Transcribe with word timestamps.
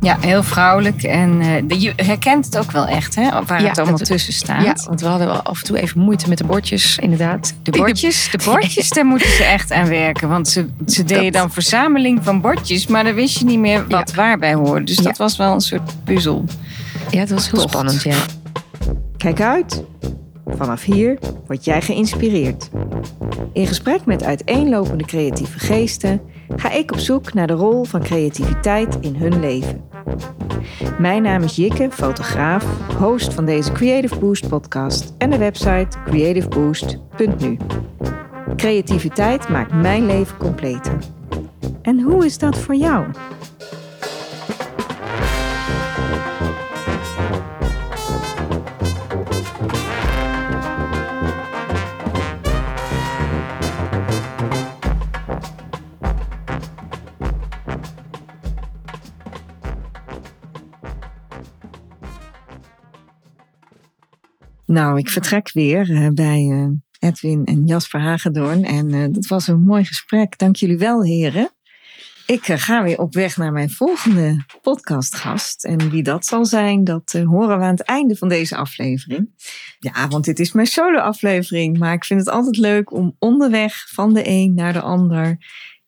Ja, 0.00 0.16
heel 0.20 0.42
vrouwelijk. 0.42 1.02
En 1.02 1.40
uh, 1.70 1.80
je 1.80 1.92
herkent 1.96 2.44
het 2.44 2.58
ook 2.58 2.70
wel 2.72 2.86
echt, 2.86 3.14
hè? 3.14 3.28
Waar 3.46 3.62
Ja, 3.62 3.68
het 3.68 3.78
allemaal 3.78 3.98
dat- 3.98 4.06
tussen 4.06 4.32
staat. 4.32 4.64
Ja, 4.64 4.76
want 4.86 5.00
we 5.00 5.06
hadden 5.06 5.26
wel 5.26 5.42
af 5.42 5.58
en 5.58 5.64
toe 5.64 5.80
even 5.80 6.00
moeite 6.00 6.28
met 6.28 6.38
de 6.38 6.44
bordjes, 6.44 6.98
inderdaad. 6.98 7.54
De 7.62 7.70
bordjes, 7.70 8.28
de 8.30 8.40
bordjes, 8.44 8.88
daar 8.88 9.06
moeten 9.06 9.28
ze 9.30 9.44
echt 9.44 9.72
aan 9.72 9.88
werken. 9.88 10.28
Want 10.28 10.48
ze, 10.48 10.66
ze 10.86 11.04
deden 11.04 11.32
dan 11.32 11.50
verzameling 11.50 12.18
van 12.24 12.40
bordjes, 12.40 12.86
maar 12.86 13.04
dan 13.04 13.14
wist 13.14 13.38
je 13.38 13.44
niet 13.44 13.58
meer 13.58 13.86
wat 13.88 14.14
waarbij 14.14 14.54
hoorde. 14.54 14.84
Dus 14.84 14.96
dat 14.96 15.16
was 15.16 15.36
wel 15.36 15.52
een 15.52 15.60
soort 15.60 16.04
puzzel. 16.04 16.44
Ja, 17.10 17.18
het 17.20 17.30
was 17.30 17.50
heel 17.50 17.60
Tocht. 17.60 17.72
spannend, 17.72 18.02
ja. 18.02 18.16
Kijk 19.16 19.40
uit! 19.40 19.82
Vanaf 20.56 20.82
hier 20.84 21.18
word 21.46 21.64
jij 21.64 21.82
geïnspireerd. 21.82 22.68
In 23.52 23.66
gesprek 23.66 24.04
met 24.04 24.24
uiteenlopende 24.24 25.04
creatieve 25.04 25.58
geesten 25.58 26.20
ga 26.56 26.70
ik 26.72 26.92
op 26.92 26.98
zoek 26.98 27.34
naar 27.34 27.46
de 27.46 27.52
rol 27.52 27.84
van 27.84 28.02
creativiteit 28.02 28.96
in 29.00 29.14
hun 29.16 29.40
leven. 29.40 29.80
Mijn 30.98 31.22
naam 31.22 31.42
is 31.42 31.56
Jikke, 31.56 31.90
fotograaf, 31.90 32.64
host 32.98 33.34
van 33.34 33.44
deze 33.44 33.72
Creative 33.72 34.18
Boost 34.18 34.48
podcast 34.48 35.14
en 35.18 35.30
de 35.30 35.38
website 35.38 35.88
creativeboost.nu. 36.04 37.56
Creativiteit 38.56 39.48
maakt 39.48 39.72
mijn 39.72 40.06
leven 40.06 40.36
completer. 40.36 40.98
En 41.82 42.00
hoe 42.00 42.24
is 42.24 42.38
dat 42.38 42.58
voor 42.58 42.74
jou? 42.74 43.04
Nou, 64.70 64.98
ik 64.98 65.08
vertrek 65.08 65.52
weer 65.52 65.90
eh, 65.90 66.08
bij 66.08 66.48
eh, 66.50 67.08
Edwin 67.08 67.44
en 67.44 67.66
Jasper 67.66 68.00
Hagedorn. 68.00 68.64
En 68.64 68.94
eh, 68.94 69.06
dat 69.10 69.26
was 69.26 69.46
een 69.46 69.62
mooi 69.62 69.84
gesprek. 69.84 70.38
Dank 70.38 70.56
jullie 70.56 70.78
wel, 70.78 71.04
heren. 71.04 71.50
Ik 72.26 72.44
ga 72.44 72.82
weer 72.82 72.98
op 72.98 73.14
weg 73.14 73.36
naar 73.36 73.52
mijn 73.52 73.70
volgende 73.70 74.44
podcastgast. 74.62 75.64
En 75.64 75.90
wie 75.90 76.02
dat 76.02 76.26
zal 76.26 76.46
zijn, 76.46 76.84
dat 76.84 77.12
horen 77.12 77.58
we 77.58 77.64
aan 77.64 77.70
het 77.70 77.82
einde 77.82 78.16
van 78.16 78.28
deze 78.28 78.56
aflevering. 78.56 79.30
Ja, 79.78 80.08
want 80.08 80.24
dit 80.24 80.38
is 80.38 80.52
mijn 80.52 80.66
solo-aflevering. 80.66 81.78
Maar 81.78 81.92
ik 81.92 82.04
vind 82.04 82.20
het 82.20 82.28
altijd 82.28 82.56
leuk 82.56 82.92
om 82.92 83.16
onderweg 83.18 83.88
van 83.88 84.14
de 84.14 84.22
een 84.28 84.54
naar 84.54 84.72
de 84.72 84.80
ander 84.80 85.36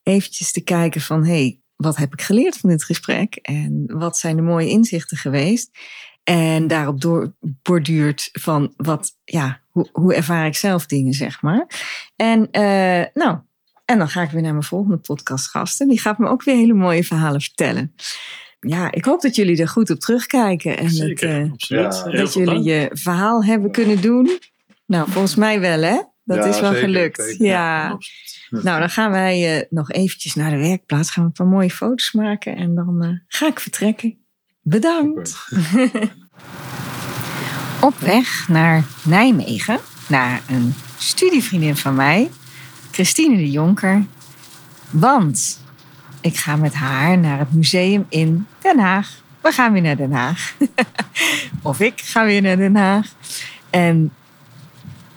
eventjes 0.03 0.53
te 0.53 0.63
kijken 0.63 1.01
van... 1.01 1.25
hey, 1.25 1.61
wat 1.77 1.97
heb 1.97 2.13
ik 2.13 2.23
geleerd 2.23 2.57
van 2.57 2.71
dit 2.71 2.85
gesprek? 2.85 3.35
En 3.35 3.85
wat 3.87 4.19
zijn 4.19 4.37
de 4.37 4.43
mooie 4.43 4.69
inzichten 4.69 5.17
geweest? 5.17 5.71
En 6.25 6.67
daarop 6.67 7.01
door 7.01 7.35
borduurt 7.41 8.29
van 8.33 8.73
wat, 8.77 9.11
ja, 9.25 9.61
hoe, 9.71 9.89
hoe 9.93 10.15
ervaar 10.15 10.47
ik 10.47 10.57
zelf 10.57 10.87
dingen, 10.87 11.13
zeg 11.13 11.43
maar. 11.43 11.67
En 12.17 12.51
eh, 12.51 13.05
nou, 13.15 13.39
en 13.85 13.99
dan 13.99 14.09
ga 14.09 14.23
ik 14.23 14.31
weer 14.31 14.43
naar 14.43 14.53
mijn 14.53 14.65
volgende 14.65 14.97
podcastgast. 14.97 15.81
En 15.81 15.89
die 15.89 16.01
gaat 16.01 16.19
me 16.19 16.29
ook 16.29 16.43
weer 16.45 16.57
hele 16.57 16.75
mooie 16.75 17.05
verhalen 17.05 17.41
vertellen. 17.41 17.95
Ja, 18.61 18.93
ik 18.93 19.05
hoop 19.05 19.21
dat 19.21 19.35
jullie 19.37 19.61
er 19.61 19.69
goed 19.69 19.91
op 19.91 19.99
terugkijken. 20.01 20.77
En 20.79 20.91
Zeker, 20.91 21.29
dat, 21.29 21.47
eh, 21.47 21.53
absoluut. 21.53 21.95
ja, 21.95 22.11
Heel 22.11 22.21
dat 22.21 22.33
veel 22.33 22.41
jullie 22.45 22.55
dank. 22.55 22.91
je 22.93 22.97
verhaal 23.01 23.45
hebben 23.45 23.71
kunnen 23.71 24.01
doen. 24.01 24.39
Nou, 24.87 25.11
volgens 25.11 25.35
mij 25.35 25.61
wel, 25.61 25.83
hè? 25.83 26.01
Dat 26.25 26.37
Ja, 26.37 26.45
is 26.45 26.61
wel 26.61 26.73
zeker, 26.73 26.85
gelukt. 26.89 27.23
zeker. 27.23 27.47
ja. 27.47 27.99
Nou, 28.51 28.79
dan 28.81 28.91
gaan 28.91 29.11
wij 29.11 29.59
eh, 29.61 29.67
nog 29.71 29.91
eventjes 29.91 30.35
naar 30.35 30.51
de 30.51 30.57
werkplaats. 30.57 31.11
Gaan 31.11 31.23
we 31.23 31.29
een 31.29 31.35
paar 31.47 31.55
mooie 31.57 31.71
foto's 31.71 32.13
maken. 32.13 32.57
En 32.57 32.75
dan 32.75 33.03
eh, 33.03 33.11
ga 33.27 33.47
ik 33.47 33.61
vertrekken. 33.61 34.22
Bedankt. 34.65 35.49
Op 37.81 37.99
weg 37.99 38.49
naar 38.49 38.85
Nijmegen. 39.03 39.79
Naar 40.07 40.43
een 40.49 40.75
studievriendin 40.97 41.77
van 41.77 41.95
mij. 41.95 42.31
Christine 42.91 43.37
de 43.37 43.51
Jonker. 43.51 44.05
Want 44.91 45.61
ik 46.21 46.37
ga 46.37 46.57
met 46.57 46.75
haar 46.75 47.19
naar 47.19 47.39
het 47.39 47.53
museum 47.53 48.07
in 48.09 48.47
Den 48.59 48.79
Haag. 48.79 49.23
We 49.41 49.53
gaan 49.53 49.73
weer 49.73 49.83
naar 49.83 49.97
Den 49.97 50.13
Haag. 50.13 50.55
of 51.63 51.81
ik 51.81 52.01
ga 52.01 52.25
weer 52.25 52.43
naar 52.43 52.57
Den 52.57 52.77
Haag. 52.77 53.07
En 53.71 54.13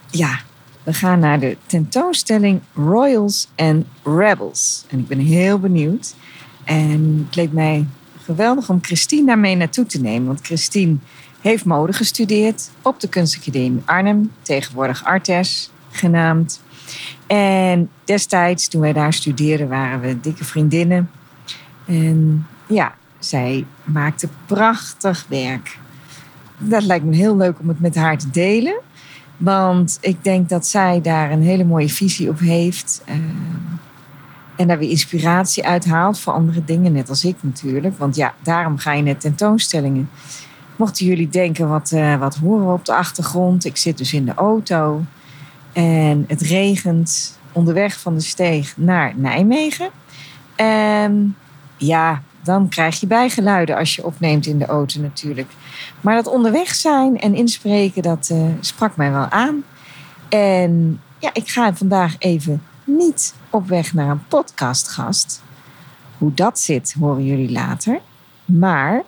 ja, 0.09 0.39
we 0.84 0.94
gaan 0.94 1.19
naar 1.19 1.39
de 1.39 1.57
tentoonstelling 1.66 2.61
Royals 2.73 3.47
and 3.55 3.85
Rebels. 4.03 4.85
En 4.89 5.00
ik 5.00 5.07
ben 5.07 5.19
heel 5.19 5.59
benieuwd. 5.59 6.16
En 6.63 7.23
het 7.25 7.35
leek 7.35 7.51
mij 7.51 7.88
geweldig 8.25 8.69
om 8.69 8.80
Christine 8.81 9.25
daarmee 9.25 9.56
naartoe 9.56 9.86
te 9.86 10.02
nemen. 10.02 10.28
Want 10.28 10.40
Christine 10.41 10.96
heeft 11.41 11.66
mode 11.66 11.94
gestudeerd 11.94 12.69
op 12.81 13.00
de 13.00 13.09
Kunstacademie 13.09 13.81
Arnhem. 13.86 14.31
Tegenwoordig 14.41 15.03
Artes 15.03 15.72
genaamd. 15.91 16.62
En 17.28 17.90
destijds, 18.03 18.68
toen 18.68 18.81
wij 18.81 18.94
daar 18.94 19.14
studeerden, 19.14 19.68
waren 19.68 20.00
we 20.00 20.19
dikke 20.19 20.44
vriendinnen. 20.44 21.09
En 21.85 22.47
ja, 22.68 22.96
zij 23.19 23.66
maakte 23.84 24.30
prachtig 24.46 25.25
werk. 25.30 25.78
Dat 26.58 26.84
lijkt 26.84 27.06
me 27.06 27.16
heel 27.16 27.38
leuk 27.38 27.59
om 27.59 27.68
het 27.68 27.80
met 27.80 27.96
haar 27.96 28.18
te 28.18 28.30
delen. 28.30 28.75
Want 29.38 29.97
ik 30.02 30.24
denk 30.24 30.50
dat 30.50 30.68
zij 30.68 31.02
daar 31.02 31.31
een 31.31 31.41
hele 31.41 31.64
mooie 31.64 31.90
visie 31.90 32.30
op 32.30 32.40
heeft. 32.40 33.02
eh, 33.06 33.16
en 34.55 34.67
daar 34.67 34.77
weer 34.77 34.89
inspiratie 34.89 35.66
uit 35.66 35.85
haalt 35.85 36.19
voor 36.19 36.33
andere 36.33 36.63
dingen, 36.63 36.91
net 36.91 37.09
als 37.09 37.25
ik 37.25 37.35
natuurlijk. 37.39 37.97
Want 37.97 38.16
ja, 38.16 38.33
daarom 38.43 38.77
ga 38.77 38.93
je 38.93 39.03
naar 39.03 39.17
tentoonstellingen. 39.17 40.09
Mochten 40.75 41.05
jullie 41.05 41.29
denken, 41.29 41.69
wat, 41.69 41.91
eh, 41.91 42.17
wat 42.17 42.35
horen 42.35 42.67
we 42.67 42.73
op 42.73 42.85
de 42.85 42.95
achtergrond? 42.95 43.66
Ik 43.66 43.77
zit 43.77 43.97
dus 43.97 44.13
in 44.13 44.25
de 44.25 44.33
auto. 44.33 45.03
En 45.73 46.25
het 46.27 46.41
regent 46.41 47.39
onderweg 47.51 47.99
van 47.99 48.16
de 48.16 48.21
steeg 48.21 48.77
naar 48.77 49.13
Nijmegen. 49.16 49.89
En 50.55 51.35
ja, 51.77 52.22
dan 52.43 52.69
krijg 52.69 52.99
je 52.99 53.07
bijgeluiden 53.07 53.75
als 53.77 53.95
je 53.95 54.05
opneemt 54.05 54.45
in 54.45 54.57
de 54.57 54.66
auto 54.66 55.01
natuurlijk. 55.01 55.51
Maar 56.01 56.16
dat 56.16 56.27
onderweg 56.27 56.75
zijn 56.75 57.19
en 57.19 57.35
inspreken, 57.35 58.01
dat 58.01 58.29
eh, 58.31 58.45
sprak 58.59 58.95
mij 58.95 59.11
wel 59.11 59.29
aan. 59.29 59.63
En 60.29 61.01
ja, 61.19 61.29
ik 61.33 61.49
ga 61.49 61.73
vandaag 61.73 62.16
even 62.19 62.61
niet 62.85 63.35
op 63.50 63.68
weg 63.68 63.94
naar 63.94 64.09
een 64.09 64.28
podcastgast. 64.28 65.44
Hoe 66.18 66.34
dat 66.34 66.59
zit, 66.59 66.96
horen 67.00 67.25
jullie 67.25 67.51
later. 67.51 68.00
Maar 68.46 69.03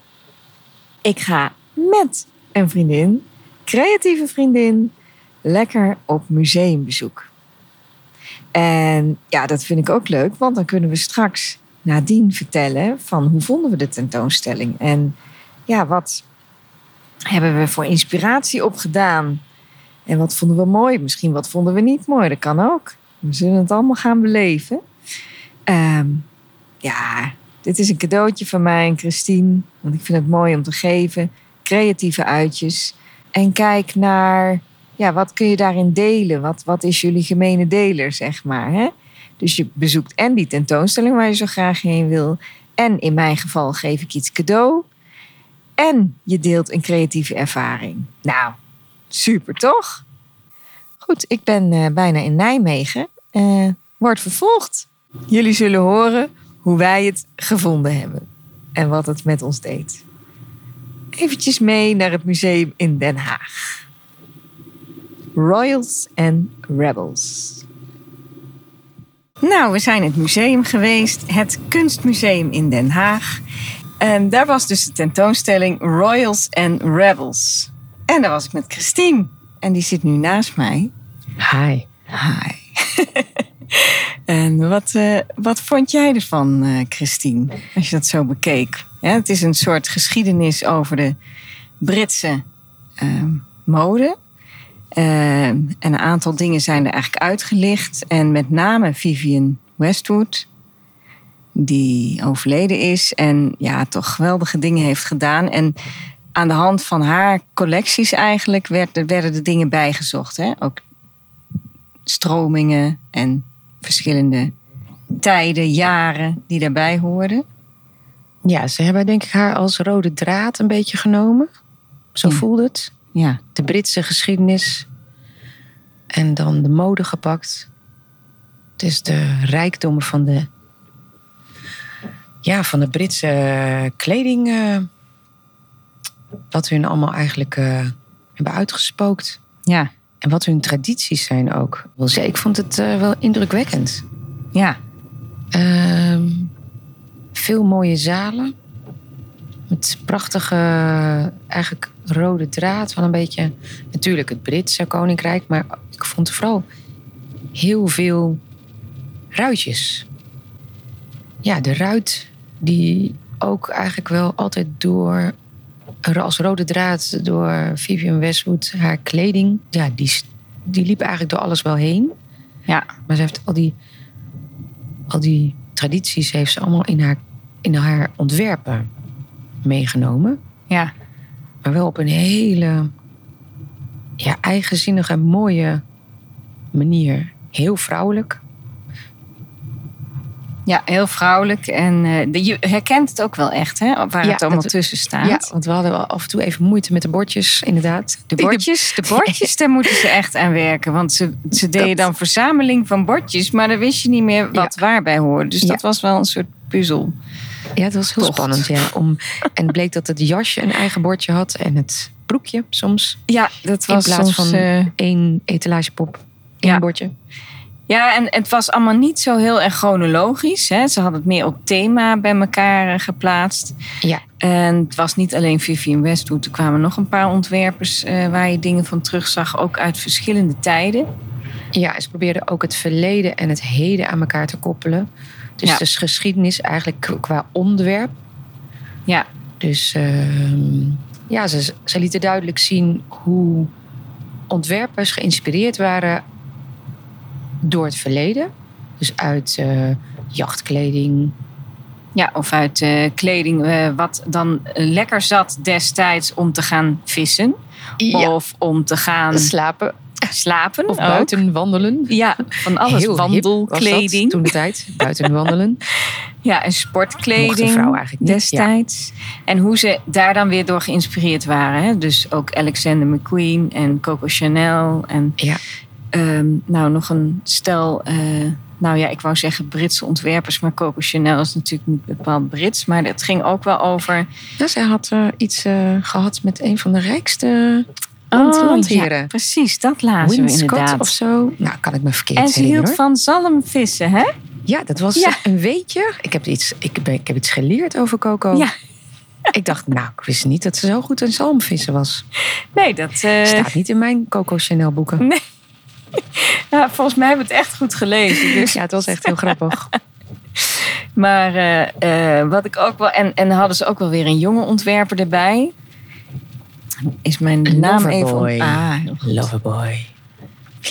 ik 1.01 1.19
ga 1.19 1.53
met 1.73 2.27
een 2.51 2.69
vriendin, 2.69 3.25
creatieve 3.63 4.27
vriendin, 4.27 4.91
lekker 5.41 5.97
op 6.05 6.29
museumbezoek. 6.29 7.25
En 8.51 9.17
ja, 9.27 9.45
dat 9.45 9.63
vind 9.63 9.79
ik 9.79 9.89
ook 9.89 10.07
leuk, 10.07 10.35
want 10.35 10.55
dan 10.55 10.65
kunnen 10.65 10.89
we 10.89 10.95
straks 10.95 11.59
nadien 11.81 12.33
vertellen 12.33 12.99
van 13.01 13.27
hoe 13.27 13.41
vonden 13.41 13.71
we 13.71 13.77
de 13.77 13.87
tentoonstelling 13.87 14.79
en 14.79 15.15
ja, 15.65 15.87
wat 15.87 16.23
hebben 17.17 17.59
we 17.59 17.67
voor 17.67 17.85
inspiratie 17.85 18.65
opgedaan 18.65 19.41
en 20.03 20.17
wat 20.17 20.35
vonden 20.35 20.57
we 20.57 20.65
mooi, 20.65 20.99
misschien 20.99 21.31
wat 21.31 21.49
vonden 21.49 21.73
we 21.73 21.81
niet 21.81 22.07
mooi, 22.07 22.29
dat 22.29 22.39
kan 22.39 22.59
ook. 22.59 22.93
We 23.27 23.33
zullen 23.33 23.57
het 23.57 23.71
allemaal 23.71 23.95
gaan 23.95 24.21
beleven. 24.21 24.79
Ehm, 25.63 26.07
ja, 26.77 27.33
dit 27.61 27.79
is 27.79 27.89
een 27.89 27.97
cadeautje 27.97 28.45
van 28.45 28.61
mij 28.61 28.87
en 28.87 28.97
Christine, 28.97 29.59
want 29.79 29.95
ik 29.95 30.01
vind 30.01 30.17
het 30.17 30.27
mooi 30.27 30.55
om 30.55 30.63
te 30.63 30.71
geven, 30.71 31.31
creatieve 31.63 32.25
uitjes 32.25 32.95
en 33.31 33.51
kijk 33.51 33.95
naar 33.95 34.59
ja, 34.95 35.13
wat 35.13 35.33
kun 35.33 35.47
je 35.47 35.55
daarin 35.55 35.93
delen? 35.93 36.41
Wat, 36.41 36.63
wat 36.63 36.83
is 36.83 37.01
jullie 37.01 37.23
gemene 37.23 37.67
deler, 37.67 38.11
zeg 38.11 38.43
maar? 38.43 38.71
Hè? 38.71 38.87
Dus 39.37 39.55
je 39.55 39.67
bezoekt 39.73 40.13
en 40.13 40.33
die 40.33 40.47
tentoonstelling 40.47 41.15
waar 41.15 41.27
je 41.27 41.33
zo 41.33 41.45
graag 41.45 41.81
heen 41.81 42.07
wil. 42.07 42.37
En 42.75 42.99
in 42.99 43.13
mijn 43.13 43.37
geval 43.37 43.73
geef 43.73 44.01
ik 44.01 44.13
iets 44.13 44.31
cadeau. 44.31 44.83
En 45.75 46.17
je 46.23 46.39
deelt 46.39 46.71
een 46.71 46.81
creatieve 46.81 47.35
ervaring. 47.35 48.03
Nou, 48.21 48.53
super 49.07 49.53
toch? 49.53 50.05
Goed, 50.97 51.25
ik 51.27 51.43
ben 51.43 51.71
eh, 51.71 51.85
bijna 51.91 52.19
in 52.19 52.35
Nijmegen. 52.35 53.07
Eh 53.37 53.67
wordt 53.97 54.19
vervolgd. 54.19 54.87
Jullie 55.25 55.53
zullen 55.53 55.79
horen 55.79 56.29
hoe 56.59 56.77
wij 56.77 57.05
het 57.05 57.25
gevonden 57.35 57.99
hebben. 57.99 58.27
En 58.73 58.89
wat 58.89 59.05
het 59.05 59.23
met 59.23 59.41
ons 59.41 59.59
deed. 59.61 60.03
Eventjes 61.09 61.59
mee 61.59 61.95
naar 61.95 62.11
het 62.11 62.23
museum 62.23 62.73
in 62.75 62.97
Den 62.97 63.17
Haag. 63.17 63.85
Royals 65.35 66.07
and 66.15 66.49
Rebels. 66.77 67.53
Nou, 69.39 69.71
we 69.71 69.79
zijn 69.79 70.03
het 70.03 70.15
museum 70.15 70.63
geweest, 70.63 71.31
het 71.31 71.59
Kunstmuseum 71.67 72.51
in 72.51 72.69
Den 72.69 72.89
Haag. 72.89 73.39
En 73.97 74.29
daar 74.29 74.45
was 74.45 74.67
dus 74.67 74.85
de 74.85 74.91
tentoonstelling 74.91 75.79
Royals 75.79 76.47
and 76.49 76.81
Rebels. 76.81 77.71
En 78.05 78.21
daar 78.21 78.31
was 78.31 78.45
ik 78.45 78.53
met 78.53 78.65
Christine. 78.67 79.27
En 79.59 79.73
die 79.73 79.81
zit 79.81 80.03
nu 80.03 80.11
naast 80.11 80.55
mij. 80.55 80.91
Hi. 81.51 81.83
Hi. 82.05 82.56
en 84.25 84.69
wat, 84.69 84.91
eh, 84.95 85.19
wat 85.35 85.61
vond 85.61 85.91
jij 85.91 86.13
ervan, 86.13 86.63
eh, 86.63 86.85
Christine, 86.89 87.47
als 87.75 87.89
je 87.89 87.95
dat 87.95 88.07
zo 88.07 88.23
bekeek? 88.23 88.85
Het 89.01 89.29
is 89.29 89.41
een 89.41 89.53
soort 89.53 89.87
geschiedenis 89.87 90.65
over 90.65 90.95
de 90.95 91.15
Britse 91.77 92.43
ehm, 92.95 93.29
mode. 93.65 94.17
Ehm, 94.89 95.57
en 95.79 95.93
een 95.93 95.97
aantal 95.97 96.35
dingen 96.35 96.61
zijn 96.61 96.85
er 96.85 96.91
eigenlijk 96.91 97.23
uitgelicht. 97.23 98.05
En 98.07 98.31
met 98.31 98.49
name 98.49 98.93
Vivian 98.93 99.57
Westwood, 99.75 100.47
die 101.51 102.25
overleden 102.25 102.79
is 102.79 103.13
en 103.13 103.55
ja, 103.57 103.85
toch 103.85 104.15
geweldige 104.15 104.59
dingen 104.59 104.83
heeft 104.83 105.05
gedaan. 105.05 105.49
En 105.49 105.75
aan 106.31 106.47
de 106.47 106.53
hand 106.53 106.83
van 106.83 107.01
haar 107.01 107.39
collecties 107.53 108.11
eigenlijk 108.11 108.67
werd, 108.67 109.03
werden 109.05 109.33
de 109.33 109.41
dingen 109.41 109.69
bijgezocht. 109.69 110.37
Hè? 110.37 110.51
Ook 110.59 110.77
stromingen 112.09 112.99
en 113.11 113.43
verschillende 113.81 114.51
tijden, 115.19 115.71
jaren 115.71 116.43
die 116.47 116.59
daarbij 116.59 116.99
hoorden. 116.99 117.43
Ja, 118.43 118.67
ze 118.67 118.83
hebben 118.83 119.05
denk 119.05 119.23
ik 119.23 119.31
haar 119.31 119.55
als 119.55 119.77
rode 119.77 120.13
draad 120.13 120.59
een 120.59 120.67
beetje 120.67 120.97
genomen. 120.97 121.47
Zo 122.13 122.29
Ja. 122.29 122.35
voelde 122.35 122.63
het. 122.63 122.91
Ja, 123.11 123.39
De 123.53 123.63
Britse 123.63 124.03
geschiedenis. 124.03 124.87
En 126.07 126.33
dan 126.33 126.61
de 126.61 126.69
mode 126.69 127.03
gepakt. 127.03 127.69
Het 128.71 128.83
is 128.83 129.01
de 129.01 129.39
rijkdommen 129.43 130.01
van 130.03 130.25
de... 130.25 130.45
Ja, 132.41 132.63
van 132.63 132.79
de 132.79 132.87
Britse 132.89 133.91
kleding. 133.95 134.47
eh, 134.47 134.77
wat 136.49 136.69
hun 136.69 136.85
allemaal 136.85 137.13
eigenlijk 137.13 137.55
eh, 137.57 137.85
hebben 138.33 138.53
uitgespookt. 138.53 139.39
ja, 139.63 139.91
En 140.19 140.29
wat 140.29 140.45
hun 140.45 140.61
tradities 140.61 141.23
zijn 141.23 141.53
ook. 141.53 141.83
Ik 142.15 142.37
vond 142.37 142.57
het 142.57 142.79
eh, 142.79 142.99
wel 142.99 143.15
indrukwekkend. 143.19 144.03
ja. 144.51 144.77
Ehm, 145.49 146.27
veel 147.31 147.63
mooie 147.63 147.95
zalen. 147.95 148.53
Met 149.67 149.97
prachtige, 150.05 150.55
eigenlijk 151.47 151.91
rode 152.05 152.49
draad 152.49 152.93
van 152.93 153.03
een 153.03 153.11
beetje... 153.11 153.51
Natuurlijk 153.91 154.29
het 154.29 154.41
Britse 154.41 154.85
koninkrijk. 154.85 155.43
Maar 155.47 155.65
ik 155.91 156.05
vond 156.05 156.31
vooral 156.31 156.63
heel 157.53 157.87
veel 157.87 158.37
ruitjes. 159.29 160.05
Ja, 161.41 161.59
de 161.59 161.73
ruit 161.73 162.27
die 162.59 163.15
ook 163.39 163.69
eigenlijk 163.69 164.07
wel 164.07 164.33
altijd 164.35 164.67
door... 164.77 165.33
Als 166.01 166.37
rode 166.37 166.63
draad 166.63 167.25
door 167.25 167.71
Vivian 167.75 168.19
Westwood, 168.19 168.73
haar 168.77 168.97
kleding... 168.97 169.59
Ja, 169.69 169.89
die, 169.95 170.11
die 170.63 170.85
liep 170.85 171.01
eigenlijk 171.01 171.31
door 171.31 171.39
alles 171.39 171.61
wel 171.61 171.75
heen. 171.75 172.11
Ja. 172.61 172.85
Maar 173.07 173.15
ze 173.15 173.21
heeft 173.21 173.41
al 173.43 173.53
die, 173.53 173.73
al 175.07 175.19
die 175.19 175.55
tradities 175.73 176.31
heeft 176.31 176.51
ze 176.51 176.59
allemaal 176.59 176.85
in 176.85 177.01
haar, 177.01 177.17
in 177.61 177.75
haar 177.75 178.09
ontwerpen 178.15 178.89
meegenomen. 179.63 180.39
ja. 180.67 180.93
Maar 181.61 181.73
wel 181.75 181.87
op 181.87 181.97
een 181.97 182.07
hele 182.07 182.89
ja, 184.15 184.37
eigenzinnige, 184.41 185.15
mooie 185.15 185.81
manier. 186.71 187.31
Heel 187.51 187.75
vrouwelijk. 187.75 188.39
Ja, 190.67 190.81
heel 190.85 191.07
vrouwelijk. 191.07 191.67
En 191.67 192.05
eh, 192.33 192.45
je 192.45 192.57
herkent 192.59 193.09
het 193.09 193.21
ook 193.21 193.35
wel 193.35 193.51
echt, 193.51 193.79
hè? 193.79 194.07
Waar 194.09 194.25
Ja, 194.25 194.31
het 194.31 194.41
allemaal 194.41 194.61
dat- 194.61 194.71
tussen 194.71 194.97
staat. 194.97 195.27
Ja, 195.27 195.41
want 195.51 195.65
we 195.65 195.71
hadden 195.71 195.91
wel 195.91 196.05
af 196.05 196.23
en 196.23 196.29
toe 196.29 196.43
even 196.43 196.65
moeite 196.65 196.93
met 196.93 197.01
de 197.01 197.07
bordjes, 197.07 197.61
inderdaad. 197.65 198.17
De 198.27 198.35
bordjes, 198.35 198.91
de 198.95 199.03
bordjes, 199.09 199.55
daar 199.55 199.69
moeten 199.69 199.95
ze 199.95 200.07
echt 200.07 200.35
aan 200.35 200.51
werken. 200.51 200.93
Want 200.93 201.13
ze, 201.13 201.33
ze 201.51 201.69
deden 201.69 201.87
Dat- 201.87 201.97
dan 201.97 202.15
verzameling 202.15 202.87
van 202.87 203.05
bordjes, 203.05 203.51
maar 203.51 203.67
dan 203.67 203.77
wist 203.77 204.01
je 204.01 204.09
niet 204.09 204.23
meer 204.23 204.51
wat 204.51 204.75
waarbij 204.79 205.17
hoorde. 205.17 205.49
Dus 205.49 205.61
dat 205.61 205.81
was 205.81 206.01
wel 206.01 206.17
een 206.17 206.25
soort 206.25 206.47
puzzel. 206.67 207.13
Ja, 207.75 207.83
het 207.83 207.93
was 207.93 208.13
heel 208.13 208.23
Tocht. 208.23 208.35
spannend. 208.37 208.67
Ja, 208.67 208.81
om, 208.93 209.17
en 209.53 209.63
het 209.63 209.71
bleek 209.71 209.91
dat 209.91 210.07
het 210.07 210.19
jasje 210.19 210.61
een 210.63 210.71
eigen 210.73 211.01
bordje 211.01 211.31
had 211.31 211.55
en 211.55 211.75
het 211.75 212.11
broekje 212.25 212.63
soms. 212.69 213.17
Ja, 213.25 213.49
dat 213.63 213.87
In 213.87 213.93
was 213.95 214.05
plaats 214.05 214.33
soms, 214.35 214.35
van 214.49 214.59
eh, 214.59 214.85
één 214.95 215.41
etalagepop, 215.45 216.19
één 216.59 216.71
Ja. 216.73 216.79
bordje. 216.79 217.09
Ja, 217.87 218.15
en 218.15 218.27
het 218.29 218.49
was 218.49 218.71
allemaal 218.71 218.97
niet 218.97 219.19
zo 219.19 219.37
heel 219.37 219.61
erg 219.61 219.75
chronologisch. 219.75 220.69
Hè. 220.69 220.87
Ze 220.87 221.01
hadden 221.01 221.19
het 221.19 221.29
meer 221.29 221.45
op 221.45 221.57
thema 221.63 222.17
bij 222.17 222.35
elkaar 222.35 222.93
eh, 222.93 222.99
geplaatst. 222.99 223.73
Ja. 224.01 224.19
En 224.37 224.75
het 224.75 224.95
was 224.95 225.15
niet 225.15 225.35
alleen 225.35 225.59
Vivian 225.59 226.01
Westwood. 226.01 226.45
Er 226.45 226.51
kwamen 226.51 226.81
nog 226.81 226.97
een 226.97 227.07
paar 227.09 227.29
ontwerpers 227.29 228.03
eh, 228.03 228.27
waar 228.27 228.49
je 228.49 228.59
dingen 228.59 228.85
van 228.85 229.01
terugzag. 229.01 229.57
Ook 229.57 229.79
uit 229.79 229.97
verschillende 229.97 230.59
tijden. 230.59 231.05
Ja, 231.71 231.99
ze 231.99 232.09
probeerden 232.09 232.47
ook 232.47 232.61
het 232.61 232.75
verleden 232.75 233.35
en 233.35 233.49
het 233.49 233.61
heden 233.61 234.09
aan 234.09 234.19
elkaar 234.19 234.47
te 234.47 234.57
koppelen. 234.57 235.09
Dus 235.55 235.69
Ja. 235.69 235.77
de 235.77 235.85
geschiedenis 235.85 236.61
eigenlijk 236.61 237.17
qua 237.21 237.45
onderwerp. 237.51 238.09
Ja. 239.03 239.25
Dus 239.57 239.93
ehm, 239.95 240.81
ja, 241.27 241.47
ze, 241.47 241.73
ze 241.83 241.99
lieten 241.99 242.21
duidelijk 242.21 242.57
zien 242.57 243.01
hoe 243.07 243.65
ontwerpers 244.47 245.11
geïnspireerd 245.11 245.77
waren 245.77 246.23
door 247.59 247.85
het 247.85 247.95
verleden. 247.95 248.51
Dus 248.97 249.13
uit 249.15 249.55
eh, 249.59 249.89
jachtkleding. 250.27 251.31
Ja, 252.13 252.29
of 252.33 252.53
uit 252.53 252.81
eh, 252.81 253.09
kleding 253.15 253.65
eh, 253.65 253.89
wat 253.95 254.23
dan 254.27 254.59
lekker 254.73 255.21
zat 255.21 255.57
destijds 255.61 256.33
om 256.33 256.51
te 256.51 256.61
gaan 256.61 257.01
vissen. 257.05 257.55
Of 258.11 258.53
om 258.57 258.83
te 258.85 258.97
gaan 258.97 259.39
slapen 259.39 259.93
slapen. 260.29 260.87
of 260.87 260.99
ook. 260.99 261.07
buiten 261.07 261.51
wandelen. 261.51 262.05
Ja, 262.07 262.35
van 262.49 262.77
alles. 262.77 263.01
Heel 263.01 263.15
Wandelkleding. 263.17 264.29
toen 264.29 264.43
de 264.43 264.49
tijd. 264.49 264.87
Buiten 264.97 265.31
wandelen. 265.31 265.77
Ja, 266.41 266.63
en 266.63 266.71
sportkleding 266.71 267.71
vrouw 267.71 267.93
eigenlijk 267.93 268.19
niet, 268.19 268.33
destijds. 268.33 269.11
En 269.45 269.57
hoe 269.57 269.77
ze 269.77 269.99
daar 270.05 270.33
dan 270.33 270.49
weer 270.49 270.65
door 270.65 270.81
geïnspireerd 270.81 271.45
waren. 271.45 271.83
Hè? 271.83 271.97
Dus 271.97 272.31
ook 272.31 272.55
Alexander 272.55 273.07
McQueen 273.07 273.71
en 273.73 273.99
Coco 273.99 274.27
Chanel. 274.27 275.03
En 275.07 275.33
Ja. 275.35 275.57
Ehm, 276.17 276.45
nou, 276.65 276.91
nog 276.91 277.09
een 277.09 277.39
stel... 277.43 278.01
eh, 278.03 278.15
nou 278.77 278.97
ja, 278.97 279.07
ik 279.07 279.21
wou 279.21 279.35
zeggen 279.35 279.67
Britse 279.67 280.05
ontwerpers. 280.05 280.59
Maar 280.59 280.73
Coco 280.73 280.95
Chanel 280.99 281.39
is 281.39 281.55
natuurlijk 281.55 281.89
niet 281.89 282.05
bepaald 282.05 282.49
Brits. 282.49 282.85
Maar 282.85 283.03
het 283.03 283.23
ging 283.23 283.43
ook 283.43 283.63
wel 283.63 283.79
over... 283.81 284.25
Ja, 284.57 284.67
zij 284.67 284.83
had 284.83 285.07
eh, 285.11 285.27
iets 285.37 285.65
eh, 285.65 285.95
gehad 286.01 286.39
met 286.43 286.61
een 286.61 286.77
van 286.77 286.91
de 286.93 286.99
rijkste 286.99 287.85
landheren. 288.29 289.11
Oh, 289.11 289.19
ja, 289.21 289.25
precies, 289.27 289.79
dat 289.79 290.01
lazen 290.01 290.29
we 290.29 290.35
Winscott 290.43 290.61
inderdaad. 290.71 290.99
of 290.99 291.07
zo. 291.09 291.53
Nou, 291.57 291.75
kan 291.79 291.93
ik 291.93 292.01
me 292.01 292.11
verkeerd 292.11 292.39
En 292.39 292.47
ze 292.47 292.63
hield 292.63 292.85
hoor. 292.85 292.95
van 292.95 293.15
zalmvissen, 293.15 294.11
hè? 294.11 294.29
Ja, 294.63 294.83
dat 294.83 294.99
was 294.99 295.15
Ja. 295.15 295.29
een 295.43 295.59
weetje. 295.59 296.13
Ik 296.21 296.33
heb, 296.33 296.45
iets, 296.45 296.73
ik, 296.79 297.03
ben, 297.03 297.13
ik 297.13 297.27
heb 297.27 297.35
iets 297.35 297.49
geleerd 297.49 297.97
over 297.97 298.17
Coco. 298.17 298.57
Ja. 298.57 298.73
Ik 299.51 299.65
dacht, 299.65 299.87
nou, 299.87 300.07
ik 300.17 300.25
wist 300.25 300.45
niet 300.45 300.63
dat 300.63 300.77
ze 300.77 300.87
zo 300.87 301.01
goed 301.01 301.21
in 301.21 301.31
zalmvissen 301.31 301.93
was. 301.93 302.25
Nee, 302.75 302.93
dat... 302.93 303.11
Staat 303.13 303.73
niet 303.73 303.89
in 303.89 303.97
mijn 303.97 304.25
Coco 304.29 304.55
Chanel 304.57 304.91
boeken. 304.91 305.33
ja, 306.71 306.89
volgens 306.89 307.17
mij 307.17 307.27
hebben 307.27 307.47
we 307.47 307.53
het 307.53 307.63
echt 307.63 307.75
goed 307.77 307.95
gelezen. 307.95 308.53
Dus 308.53 308.73
Ja, 308.73 308.81
het 308.81 308.91
was 308.91 309.05
echt 309.07 309.25
heel 309.25 309.35
grappig. 309.35 309.89
Maar 311.13 311.55
eh, 311.55 312.39
eh, 312.39 312.49
wat 312.49 312.65
ik 312.65 312.77
ook 312.77 312.97
wel. 312.97 313.09
En, 313.09 313.33
en 313.33 313.49
hadden 313.51 313.75
ze 313.75 313.85
ook 313.85 313.99
wel 313.99 314.09
weer 314.09 314.25
een 314.25 314.37
jonge 314.39 314.63
ontwerper 314.65 315.19
erbij. 315.19 315.71
Is 317.21 317.37
mijn 317.37 317.61
naam 317.79 318.05
even. 318.05 318.19
Loverboy. 318.19 318.53
on- 318.55 318.61
Ah. 318.61 318.95
Loverboy. 319.19 320.05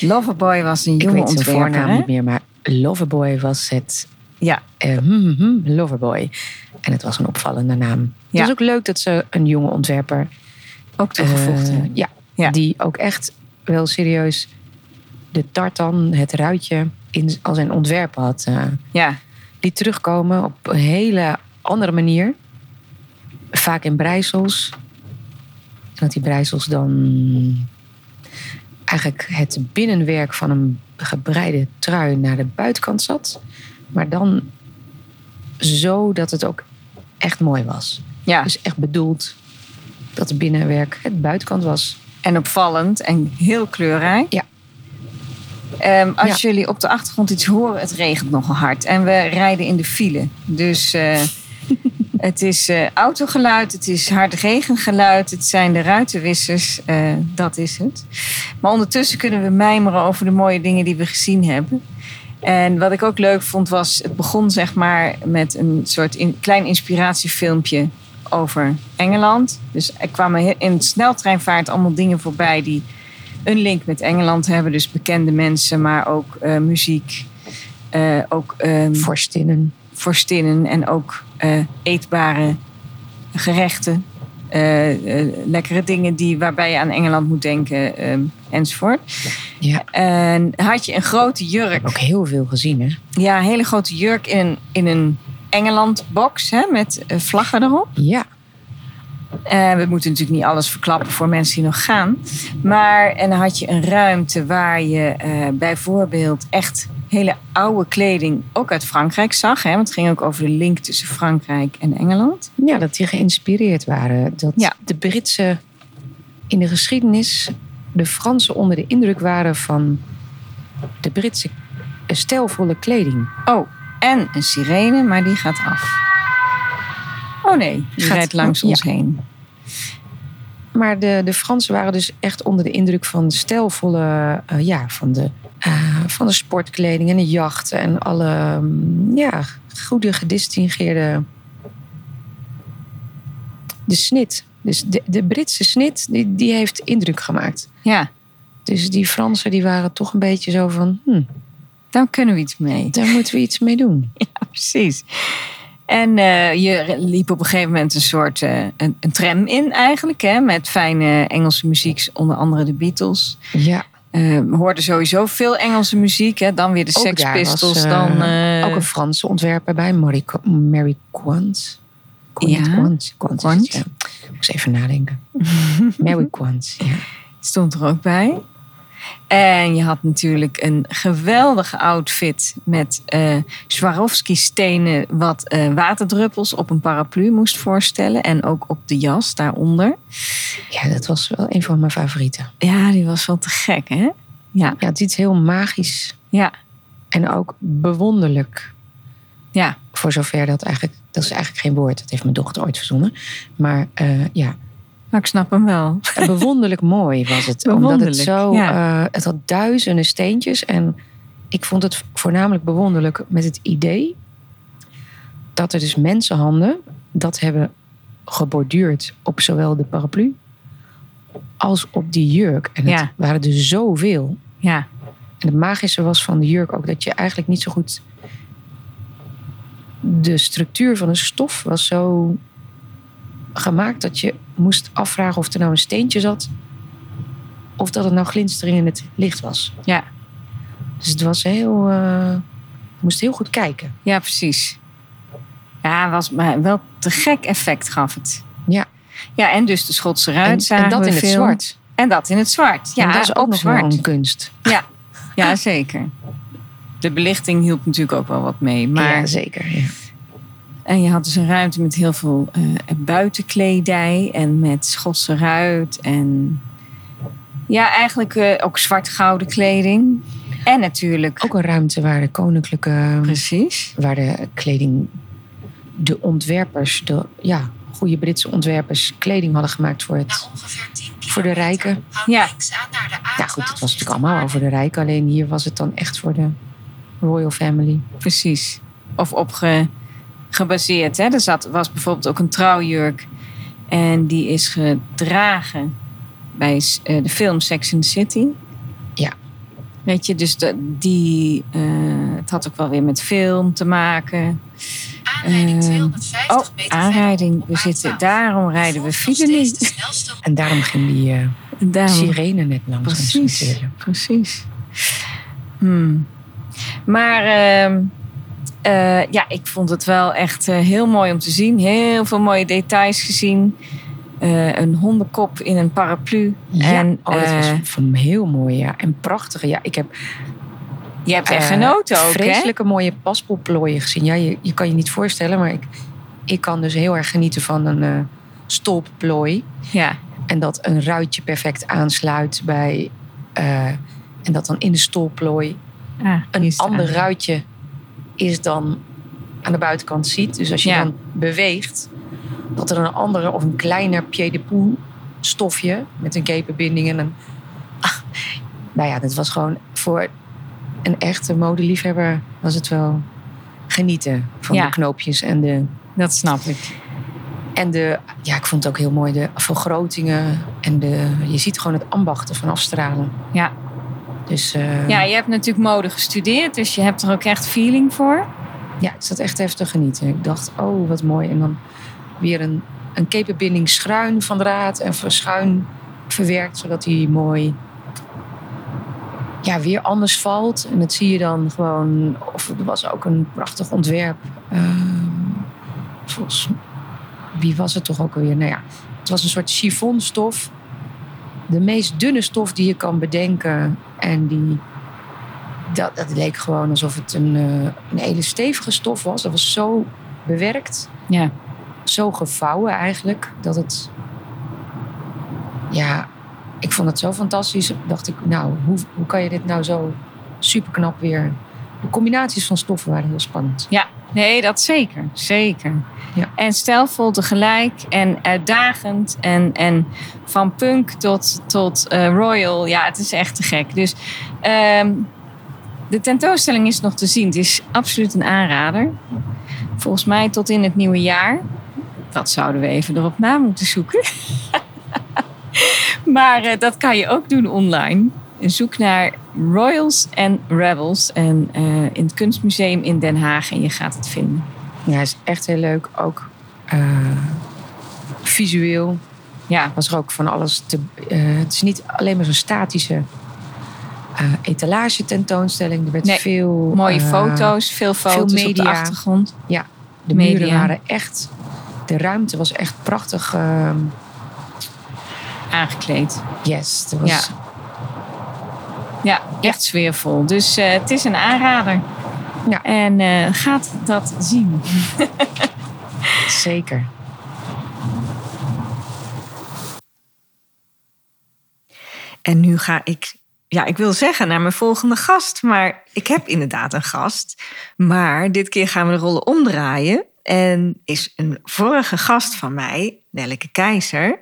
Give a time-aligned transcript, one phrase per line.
[0.00, 1.62] Loverboy was een Ik jonge weet zijn ontwerper.
[1.72, 1.96] voornaam hè?
[1.96, 4.08] niet meer, maar Loverboy was het.
[4.38, 6.30] Ja, hmm, hmm, Loverboy.
[6.80, 8.12] En het was een opvallende naam.
[8.30, 10.28] Het was ook leuk dat ze een jonge ontwerper
[10.96, 11.68] ook toegevoegd.
[11.68, 11.90] Hebben.
[11.94, 12.50] ja, Ja.
[12.50, 13.32] die ook echt
[13.64, 14.48] wel serieus
[15.30, 18.44] de tartan, het ruitje, in, als een ontwerp had.
[18.48, 19.18] eh ja,
[19.60, 22.34] liet terugkomen op een hele andere manier.
[23.50, 24.70] Vaak in breisels.
[25.94, 27.66] Dat die breisels dan
[28.84, 33.40] eigenlijk het binnenwerk van een gebreide trui naar de buitenkant zat.
[33.86, 34.40] Maar dan
[35.58, 36.64] zo dat het ook
[37.18, 38.00] echt mooi was.
[38.24, 38.42] ja.
[38.42, 39.34] Dus echt bedoeld
[40.14, 41.96] dat het binnenwerk het buitenkant was.
[42.20, 44.32] En opvallend en heel kleurrijk.
[44.32, 44.42] Ja.
[45.78, 48.84] Ehm, als jullie op de achtergrond iets horen, het regent nogal hard.
[48.84, 50.28] En we rijden in de file.
[50.44, 51.18] Dus eh,
[52.16, 56.84] het is eh, autogeluid, het is hard regengeluid, het zijn de ruitenwissers.
[56.84, 58.04] eh, dat is het.
[58.60, 61.82] Maar ondertussen kunnen we mijmeren over de mooie dingen die we gezien hebben.
[62.40, 66.36] En wat ik ook leuk vond was, het begon zeg maar met een soort in,
[66.40, 67.88] klein inspiratiefilmpje
[68.30, 69.60] over Engeland.
[69.72, 72.82] Dus er kwamen in sneltreinvaart allemaal dingen voorbij die
[73.46, 74.72] een link met Engeland hebben.
[74.72, 77.24] Dus bekende mensen, maar ook uh, muziek.
[77.94, 79.72] Uh, ook um, vorstinnen.
[79.92, 82.54] Vorstinnen en ook uh, eetbare
[83.34, 84.04] gerechten.
[85.44, 89.00] lekkere dingen die, waarbij je aan Engeland moet denken um, enzovoort.
[89.58, 89.84] Ja.
[89.90, 91.88] En had je een grote jurk.
[91.88, 92.88] Ook heel veel gezien, hè?
[93.10, 97.88] Ja, een hele grote jurk in een, in een Engeland-box hè, met vlaggen erop.
[97.92, 98.24] Ja.
[99.32, 102.16] Uh, we moeten natuurlijk niet alles verklappen voor mensen die nog gaan.
[102.62, 108.42] Maar en dan had je een ruimte waar je uh, bijvoorbeeld echt hele oude kleding
[108.52, 109.62] ook uit Frankrijk zag.
[109.62, 109.74] Hè?
[109.74, 112.50] Want het ging ook over de link tussen Frankrijk en Engeland.
[112.54, 114.32] Ja, dat die geïnspireerd waren.
[114.36, 114.72] Dat ja.
[114.84, 115.58] de Britse
[116.46, 117.50] in de geschiedenis
[117.92, 120.00] de Fransen onder de indruk waren van
[121.00, 121.50] de Britse
[122.06, 123.28] stijlvolle kleding.
[123.44, 123.68] Oh,
[123.98, 126.05] en een sirene, maar die gaat af.
[127.46, 129.20] Oh nee, die gaat rijdt langs ons heen.
[130.72, 134.88] Maar de, de Fransen waren dus echt onder de indruk van de stijlvolle, uh, ja,
[134.88, 135.30] van de,
[135.66, 139.44] uh, van de sportkleding en de jachten en alle um, ja,
[139.78, 141.22] goede gedistingeerde.
[143.84, 144.44] De snit.
[144.60, 147.68] Dus de, de Britse snit, die, die heeft indruk gemaakt.
[147.82, 148.10] Ja.
[148.62, 151.00] Dus die Fransen die waren toch een beetje zo van.
[151.04, 151.22] Hm,
[151.90, 152.90] daar kunnen we iets mee.
[152.90, 154.10] Daar moeten we iets mee doen.
[154.14, 155.04] Ja, precies.
[155.86, 159.72] En uh, je liep op een gegeven moment een soort uh, een, een, tram in
[159.72, 160.20] eigenlijk.
[160.20, 163.38] Hè, met fijne Engelse muziek, onder andere de Beatles.
[163.52, 163.84] Ja.
[164.12, 166.38] Uh, we hoorden sowieso veel Engelse muziek.
[166.38, 167.74] Hè, dan weer de Sex Pistols.
[167.74, 168.12] Was, dan,
[168.64, 171.80] ook een Franse ontwerper bij, Mary, Mary Quant.
[172.38, 172.60] Ja.
[172.60, 173.14] Quant.
[173.16, 173.40] Quant.
[173.40, 173.72] Quant.
[173.72, 173.82] Ja.
[174.30, 175.20] Moet eens even nadenken.
[176.04, 176.94] Mary Quant, ja.
[177.40, 178.40] Stond er ook bij.
[179.26, 183.36] En je had natuurlijk een geweldige outfit met uh,
[183.66, 188.22] Swarovski-stenen, wat uh, waterdruppels op een paraplu moest voorstellen.
[188.22, 189.96] En ook op de jas daaronder.
[190.70, 192.50] Ja, dat was wel een van mijn favorieten.
[192.58, 194.08] Ja, die was wel te gek, hè?
[194.50, 196.16] Ja, ja het is iets heel magisch.
[196.28, 196.52] Ja.
[197.08, 198.72] En ook bewonderlijk.
[199.50, 199.76] Ja.
[199.92, 203.14] Voor zover dat eigenlijk, dat is eigenlijk geen woord, dat heeft mijn dochter ooit verzonnen.
[203.56, 204.56] Maar uh, ja,
[205.10, 206.00] maar ik snap hem wel.
[206.26, 207.68] Bewonderlijk mooi was het.
[207.68, 208.52] Omdat het zo.
[208.52, 209.00] Ja.
[209.00, 210.64] Uh, het had duizenden steentjes.
[210.64, 210.96] En
[211.48, 214.16] ik vond het voornamelijk bewonderlijk met het idee.
[215.54, 216.76] dat er dus mensenhanden
[217.12, 217.72] dat hebben
[218.24, 220.36] geborduurd op zowel de paraplu.
[221.56, 222.70] als op die jurk.
[222.72, 223.12] En het ja.
[223.16, 224.36] waren er zoveel.
[224.56, 224.86] Ja.
[225.38, 228.02] En het magische was van de jurk ook dat je eigenlijk niet zo goed.
[230.00, 232.36] De structuur van de stof was zo
[233.60, 236.48] gemaakt dat je moest afvragen of er nou een steentje zat.
[237.76, 239.72] Of dat het nou glinstering in het licht was.
[239.84, 240.04] Ja.
[240.98, 241.90] Dus het was heel.
[241.90, 242.32] Uh,
[242.98, 243.94] je moest heel goed kijken.
[244.02, 244.78] Ja, precies.
[245.82, 248.44] Ja, was maar wel te gek effect gaf het.
[248.66, 248.84] Ja.
[249.34, 251.78] Ja, en dus de Schotse ruit en, en dat in het zwart.
[251.94, 252.94] En dat in het zwart.
[252.94, 253.92] Ja, en dat is ook nog zwart.
[253.92, 254.52] een kunst.
[254.62, 254.84] Ja,
[255.34, 256.08] ja zeker.
[257.00, 258.88] De belichting hielp natuurlijk ook wel wat mee.
[258.88, 259.18] Maar...
[259.18, 259.76] Ja, zeker.
[259.76, 259.84] Ja.
[260.86, 266.00] En je had dus een ruimte met heel veel uh, buitenkledij en met Schotse ruit.
[266.00, 266.60] En
[267.66, 270.22] ja, eigenlijk uh, ook zwart-gouden kleding.
[270.64, 271.44] En natuurlijk.
[271.44, 273.18] Ook een ruimte waar de koninklijke.
[273.22, 273.94] Precies.
[273.96, 275.08] Waar de kleding.
[275.96, 280.48] De ontwerpers, de ja, goede Britse ontwerpers, kleding hadden gemaakt voor het.
[281.18, 282.04] Voor de rijken.
[282.26, 282.48] Ja.
[283.36, 285.02] Ja, goed, het was natuurlijk allemaal over de rijken.
[285.02, 286.48] Alleen hier was het dan echt voor de
[287.20, 288.00] royal family.
[288.18, 288.80] Precies.
[289.16, 289.88] Of opge
[290.50, 291.16] gebaseerd.
[291.16, 291.24] Hè?
[291.24, 293.26] Er zat, was bijvoorbeeld ook een trouwjurk.
[293.88, 295.96] En die is gedragen
[296.52, 298.46] bij uh, de film Sex and the City.
[299.14, 299.32] Ja.
[300.02, 304.60] Weet je, dus de, die, uh, het had ook wel weer met film te maken.
[305.44, 307.64] Aanrijding 250 oh, meter aanrijding.
[307.66, 309.94] We zitten, daarom rijden we file niet.
[310.40, 311.48] En daarom ging die uh,
[311.78, 314.64] daarom, sirene net langs precies, Precies.
[315.78, 316.26] Hmm.
[317.04, 317.44] Maar...
[318.86, 321.78] Uh, uh, ja, ik vond het wel echt uh, heel mooi om te zien.
[321.78, 323.76] Heel veel mooie details gezien.
[324.40, 326.54] Uh, een hondenkop in een paraplu.
[326.68, 328.94] Ja, en, oh, dat was heel mooi, ja.
[328.96, 329.68] En prachtige.
[329.68, 330.14] Ja, ik heb.
[331.24, 332.88] Je hebt echt genoten ook, Vreselijke hè?
[332.88, 334.24] mooie paspoelplooien gezien.
[334.24, 335.82] Ja, je, je kan je niet voorstellen, maar ik,
[336.44, 338.28] ik kan dus heel erg genieten van een
[338.66, 339.64] stolpplooi.
[339.90, 340.16] Ja.
[340.46, 343.10] En dat een ruitje perfect aansluit bij.
[343.52, 345.76] en dat dan in de stolplooi
[346.22, 347.62] ah, een ander ruitje
[348.36, 348.98] is dan
[349.62, 350.56] aan de buitenkant ziet.
[350.56, 351.02] Dus als je Ja.
[351.02, 352.08] dan beweegt,
[352.74, 354.94] dat er een andere of een kleiner pied de poule
[355.40, 357.34] stofje met een kepenbinding en een.
[358.00, 358.10] Ah,
[358.92, 360.28] nou ja, dat was gewoon voor
[361.02, 363.20] een echte modeliefhebber was het wel
[363.86, 364.84] genieten van Ja.
[364.84, 366.96] de knoopjes en de, Dat snap ik.
[367.74, 368.18] en de.
[368.42, 370.58] Ja, ik vond het ook heel mooi, de vergrotingen.
[370.80, 373.30] En de, je ziet gewoon het ambachten van afstralen.
[373.52, 373.72] Ja.
[374.46, 378.14] Dus eh, Ja, je hebt natuurlijk mode gestudeerd, dus je hebt er ook echt feeling
[378.14, 378.46] voor.
[379.00, 380.28] ja, ik zat echt even te genieten.
[380.28, 381.48] Ik dacht, oh, wat mooi.
[381.48, 381.78] En dan
[382.38, 382.82] weer een,
[383.14, 385.86] een kepenbinding schuin van draad en schuin
[386.28, 387.74] verwerkt, zodat hij mooi
[389.66, 390.88] ja, weer anders valt.
[390.90, 392.36] En dat zie je dan gewoon.
[392.52, 394.36] Of er was ook een prachtig ontwerp.
[394.70, 395.26] Ehm,
[396.24, 396.68] volgens
[397.58, 398.56] wie was het toch ook alweer?
[398.56, 398.82] Nou ja,
[399.20, 400.70] het was een soort chiffonstof.
[401.66, 403.98] De meest dunne stof die je kan bedenken.
[404.18, 404.78] En die,
[405.94, 409.42] dat, dat leek gewoon alsof het een, eh, een hele stevige stof was.
[409.42, 410.04] Dat was zo
[410.46, 411.50] bewerkt Ja.
[412.04, 414.10] zo gevouwen eigenlijk dat het.
[415.90, 416.26] Ja,
[416.78, 417.92] ik vond het zo fantastisch.
[418.06, 420.12] Dacht ik, nou, hoe, hoe kan je dit nou zo
[420.58, 421.52] super knap weer.
[422.00, 423.86] De combinaties van stoffen waren heel spannend.
[424.36, 425.28] Nee, dat zeker.
[425.32, 425.92] Zeker.
[426.34, 426.50] Ja.
[426.54, 429.36] En stijlvol tegelijk en uitdagend.
[429.40, 430.06] En, en
[430.44, 432.86] van punk tot, tot eh, royal.
[432.86, 433.94] Ja, het is echt te gek.
[433.94, 434.14] Dus
[434.60, 435.12] ehm,
[436.08, 437.46] de tentoonstelling is nog te zien.
[437.46, 439.10] Het is absoluut een aanrader.
[439.96, 441.60] Volgens mij tot in het nieuwe jaar.
[442.30, 444.24] Dat zouden we even erop na moeten zoeken.
[446.36, 448.28] maar eh, dat kan je ook doen online.
[448.60, 449.32] Zoek naar
[449.72, 451.82] Royals en Rebels en, eh,
[452.12, 454.64] in het Kunstmuseum in Den Haag en je gaat het vinden.
[455.04, 456.08] Ja, is echt heel leuk.
[456.16, 456.48] Ook
[456.84, 456.98] eh,
[458.42, 459.18] visueel
[459.66, 460.98] Ja, was er ook van alles te.
[461.28, 463.22] eh, het is niet alleen maar zo'n statische
[464.62, 466.06] etalage tentoonstelling.
[466.06, 466.92] Er werd Nee, veel.
[466.94, 468.90] mooie foto's, veel foto's op de media.
[468.90, 469.54] achtergrond.
[470.24, 470.58] De media.
[470.58, 471.48] muren waren echt.
[472.06, 473.54] De ruimte was echt prachtig.
[473.54, 473.90] eh,
[475.70, 476.42] Aangekleed.
[476.64, 477.40] yes, er was, Ja.
[479.26, 480.46] Ja, echt sfeervol.
[480.46, 482.00] Dus eh, het is een aanrader.
[482.68, 482.82] Ja.
[482.82, 484.80] En eh, gaat dat zien.
[486.64, 487.06] Zeker.
[492.42, 493.34] En nu ga ik,
[493.68, 497.62] ja, ik wil zeggen naar mijn volgende gast, maar ik heb inderdaad een gast.
[497.96, 500.24] Maar dit keer gaan we de rollen omdraaien.
[500.42, 504.40] En is een vorige gast van mij, Nelleke Keizer,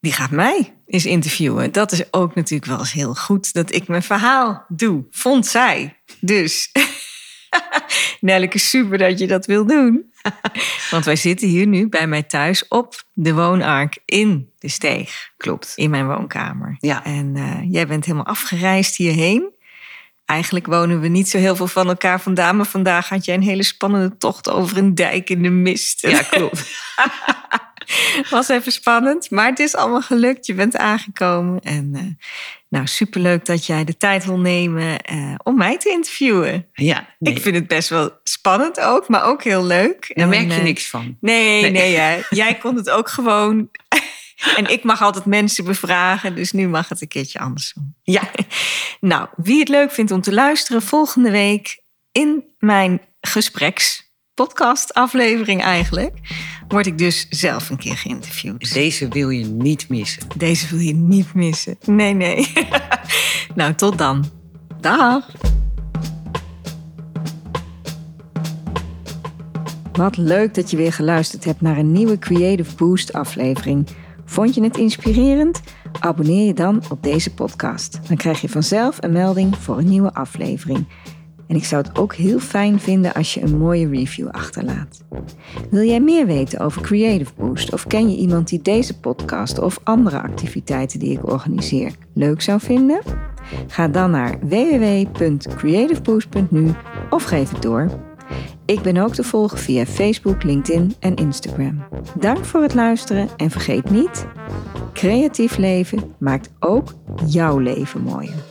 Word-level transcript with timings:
die 0.00 0.12
gaat 0.12 0.30
mij 0.30 0.76
eens 0.86 1.06
interviewen. 1.06 1.72
Dat 1.72 1.92
is 1.92 2.12
ook 2.12 2.34
natuurlijk 2.34 2.70
wel 2.70 2.78
eens 2.78 2.92
heel 2.92 3.14
goed 3.14 3.52
dat 3.52 3.74
ik 3.74 3.88
mijn 3.88 4.02
verhaal 4.02 4.64
doe, 4.68 5.04
vond 5.10 5.46
zij. 5.46 5.96
Dus 6.20 6.72
Nelleke, 8.20 8.58
super 8.58 8.98
dat 8.98 9.18
je 9.18 9.26
dat 9.26 9.46
wil 9.46 9.66
doen. 9.66 10.12
Want 10.90 11.04
wij 11.04 11.16
zitten 11.16 11.48
hier 11.48 11.66
nu 11.66 11.88
bij 11.88 12.06
mij 12.06 12.22
thuis 12.22 12.68
op 12.68 13.02
de 13.12 13.34
woonark 13.34 13.98
in 14.04 14.50
de 14.58 14.68
steeg 14.68 15.30
Klopt. 15.36 15.72
in 15.76 15.90
mijn 15.90 16.06
woonkamer. 16.06 16.76
Ja. 16.78 17.04
En 17.04 17.36
eh, 17.36 17.72
jij 17.72 17.86
bent 17.86 18.04
helemaal 18.04 18.26
afgereisd 18.26 18.96
hierheen. 18.96 19.58
Eigenlijk 20.24 20.66
wonen 20.66 21.00
we 21.00 21.08
niet 21.08 21.28
zo 21.28 21.38
heel 21.38 21.56
veel 21.56 21.66
van 21.66 21.88
elkaar 21.88 22.20
vandaan. 22.20 22.56
Maar 22.56 22.66
vandaag 22.66 23.08
had 23.08 23.24
jij 23.24 23.34
een 23.34 23.42
hele 23.42 23.62
spannende 23.62 24.16
tocht 24.16 24.50
over 24.50 24.76
een 24.76 24.94
dijk 24.94 25.30
in 25.30 25.42
de 25.42 25.50
mist. 25.50 26.00
Ja, 26.00 26.22
klopt. 26.22 26.64
Was 28.30 28.48
even 28.48 28.72
spannend, 28.72 29.30
maar 29.30 29.46
het 29.46 29.58
is 29.58 29.76
allemaal 29.76 30.02
gelukt. 30.02 30.46
Je 30.46 30.54
bent 30.54 30.76
aangekomen. 30.76 31.60
En 31.60 31.90
eh, 31.94 32.28
nou, 32.68 32.86
superleuk 32.86 33.44
dat 33.44 33.66
jij 33.66 33.84
de 33.84 33.96
tijd 33.96 34.24
wil 34.24 34.38
nemen 34.38 35.00
eh, 35.00 35.34
om 35.42 35.56
mij 35.56 35.78
te 35.78 35.90
interviewen. 35.90 36.66
Ja, 36.72 37.14
nee. 37.18 37.34
Ik 37.34 37.42
vind 37.42 37.54
het 37.54 37.66
best 37.66 37.88
wel 37.88 38.10
spannend 38.22 38.80
ook, 38.80 39.08
maar 39.08 39.24
ook 39.24 39.44
heel 39.44 39.64
leuk. 39.64 40.12
daar 40.14 40.24
En, 40.24 40.30
merk 40.30 40.52
je 40.52 40.58
eh, 40.58 40.62
niks 40.62 40.88
van. 40.88 41.16
Nee, 41.20 41.60
Nee. 41.60 41.70
nee, 41.70 41.96
hè. 41.96 42.20
jij 42.30 42.54
kon 42.54 42.76
het 42.76 42.90
ook 42.90 43.08
gewoon. 43.08 43.68
En 44.56 44.66
ik 44.66 44.82
mag 44.82 45.02
altijd 45.02 45.24
mensen 45.24 45.64
bevragen, 45.64 46.34
dus 46.34 46.52
nu 46.52 46.68
mag 46.68 46.88
het 46.88 47.00
een 47.00 47.08
keertje 47.08 47.38
anders 47.38 47.72
doen. 47.72 47.94
Ja. 48.02 48.30
Nou, 49.00 49.28
wie 49.36 49.58
het 49.58 49.68
leuk 49.68 49.92
vindt 49.92 50.10
om 50.10 50.20
te 50.20 50.32
luisteren, 50.32 50.82
volgende 50.82 51.30
week 51.30 51.82
in 52.12 52.44
mijn 52.58 53.00
gesprekspodcast 53.20 54.09
aflevering 54.92 55.62
eigenlijk, 55.62 56.18
word 56.68 56.86
ik 56.86 56.98
dus 56.98 57.26
zelf 57.30 57.70
een 57.70 57.76
keer 57.76 57.96
geïnterviewd. 57.96 58.72
Deze 58.72 59.08
wil 59.08 59.30
je 59.30 59.44
niet 59.44 59.88
missen. 59.88 60.22
Deze 60.36 60.66
wil 60.68 60.78
je 60.78 60.94
niet 60.94 61.34
missen. 61.34 61.76
Nee, 61.86 62.14
nee. 62.14 62.52
nou, 63.54 63.74
tot 63.74 63.98
dan. 63.98 64.24
Dag. 64.80 65.26
Wat 69.92 70.16
leuk 70.16 70.54
dat 70.54 70.70
je 70.70 70.76
weer 70.76 70.92
geluisterd 70.92 71.44
hebt 71.44 71.60
naar 71.60 71.78
een 71.78 71.92
nieuwe 71.92 72.18
Creative 72.18 72.76
Boost 72.76 73.12
aflevering. 73.12 73.88
Vond 74.24 74.54
je 74.54 74.62
het 74.62 74.76
inspirerend? 74.76 75.60
Abonneer 76.00 76.46
je 76.46 76.54
dan 76.54 76.82
op 76.90 77.02
deze 77.02 77.34
podcast. 77.34 78.00
Dan 78.08 78.16
krijg 78.16 78.40
je 78.40 78.48
vanzelf 78.48 78.96
een 79.00 79.12
melding 79.12 79.56
voor 79.56 79.78
een 79.78 79.88
nieuwe 79.88 80.14
aflevering. 80.14 80.86
En 81.50 81.56
ik 81.56 81.64
zou 81.64 81.82
het 81.86 81.98
ook 81.98 82.14
heel 82.14 82.38
fijn 82.38 82.80
vinden 82.80 83.14
als 83.14 83.34
je 83.34 83.42
een 83.42 83.58
mooie 83.58 83.88
review 83.88 84.28
achterlaat. 84.28 85.04
Wil 85.70 85.82
jij 85.82 86.00
meer 86.00 86.26
weten 86.26 86.60
over 86.60 86.82
Creative 86.82 87.32
Boost 87.36 87.72
of 87.72 87.86
ken 87.86 88.10
je 88.10 88.16
iemand 88.16 88.48
die 88.48 88.62
deze 88.62 89.00
podcast 89.00 89.58
of 89.58 89.80
andere 89.82 90.22
activiteiten 90.22 90.98
die 90.98 91.12
ik 91.12 91.28
organiseer 91.28 91.92
leuk 92.14 92.42
zou 92.42 92.60
vinden? 92.60 93.00
Ga 93.66 93.88
dan 93.88 94.10
naar 94.10 94.38
www.creativeboost.nu 94.40 96.70
of 97.10 97.22
geef 97.22 97.50
het 97.50 97.62
door. 97.62 97.88
Ik 98.64 98.82
ben 98.82 98.96
ook 98.96 99.14
te 99.14 99.24
volgen 99.24 99.58
via 99.58 99.86
Facebook, 99.86 100.42
LinkedIn 100.42 100.94
en 100.98 101.14
Instagram. 101.14 101.82
Dank 102.18 102.44
voor 102.44 102.62
het 102.62 102.74
luisteren 102.74 103.28
en 103.36 103.50
vergeet 103.50 103.90
niet: 103.90 104.26
creatief 104.92 105.56
leven 105.56 106.14
maakt 106.18 106.50
ook 106.60 106.94
jouw 107.26 107.58
leven 107.58 108.02
mooier. 108.02 108.49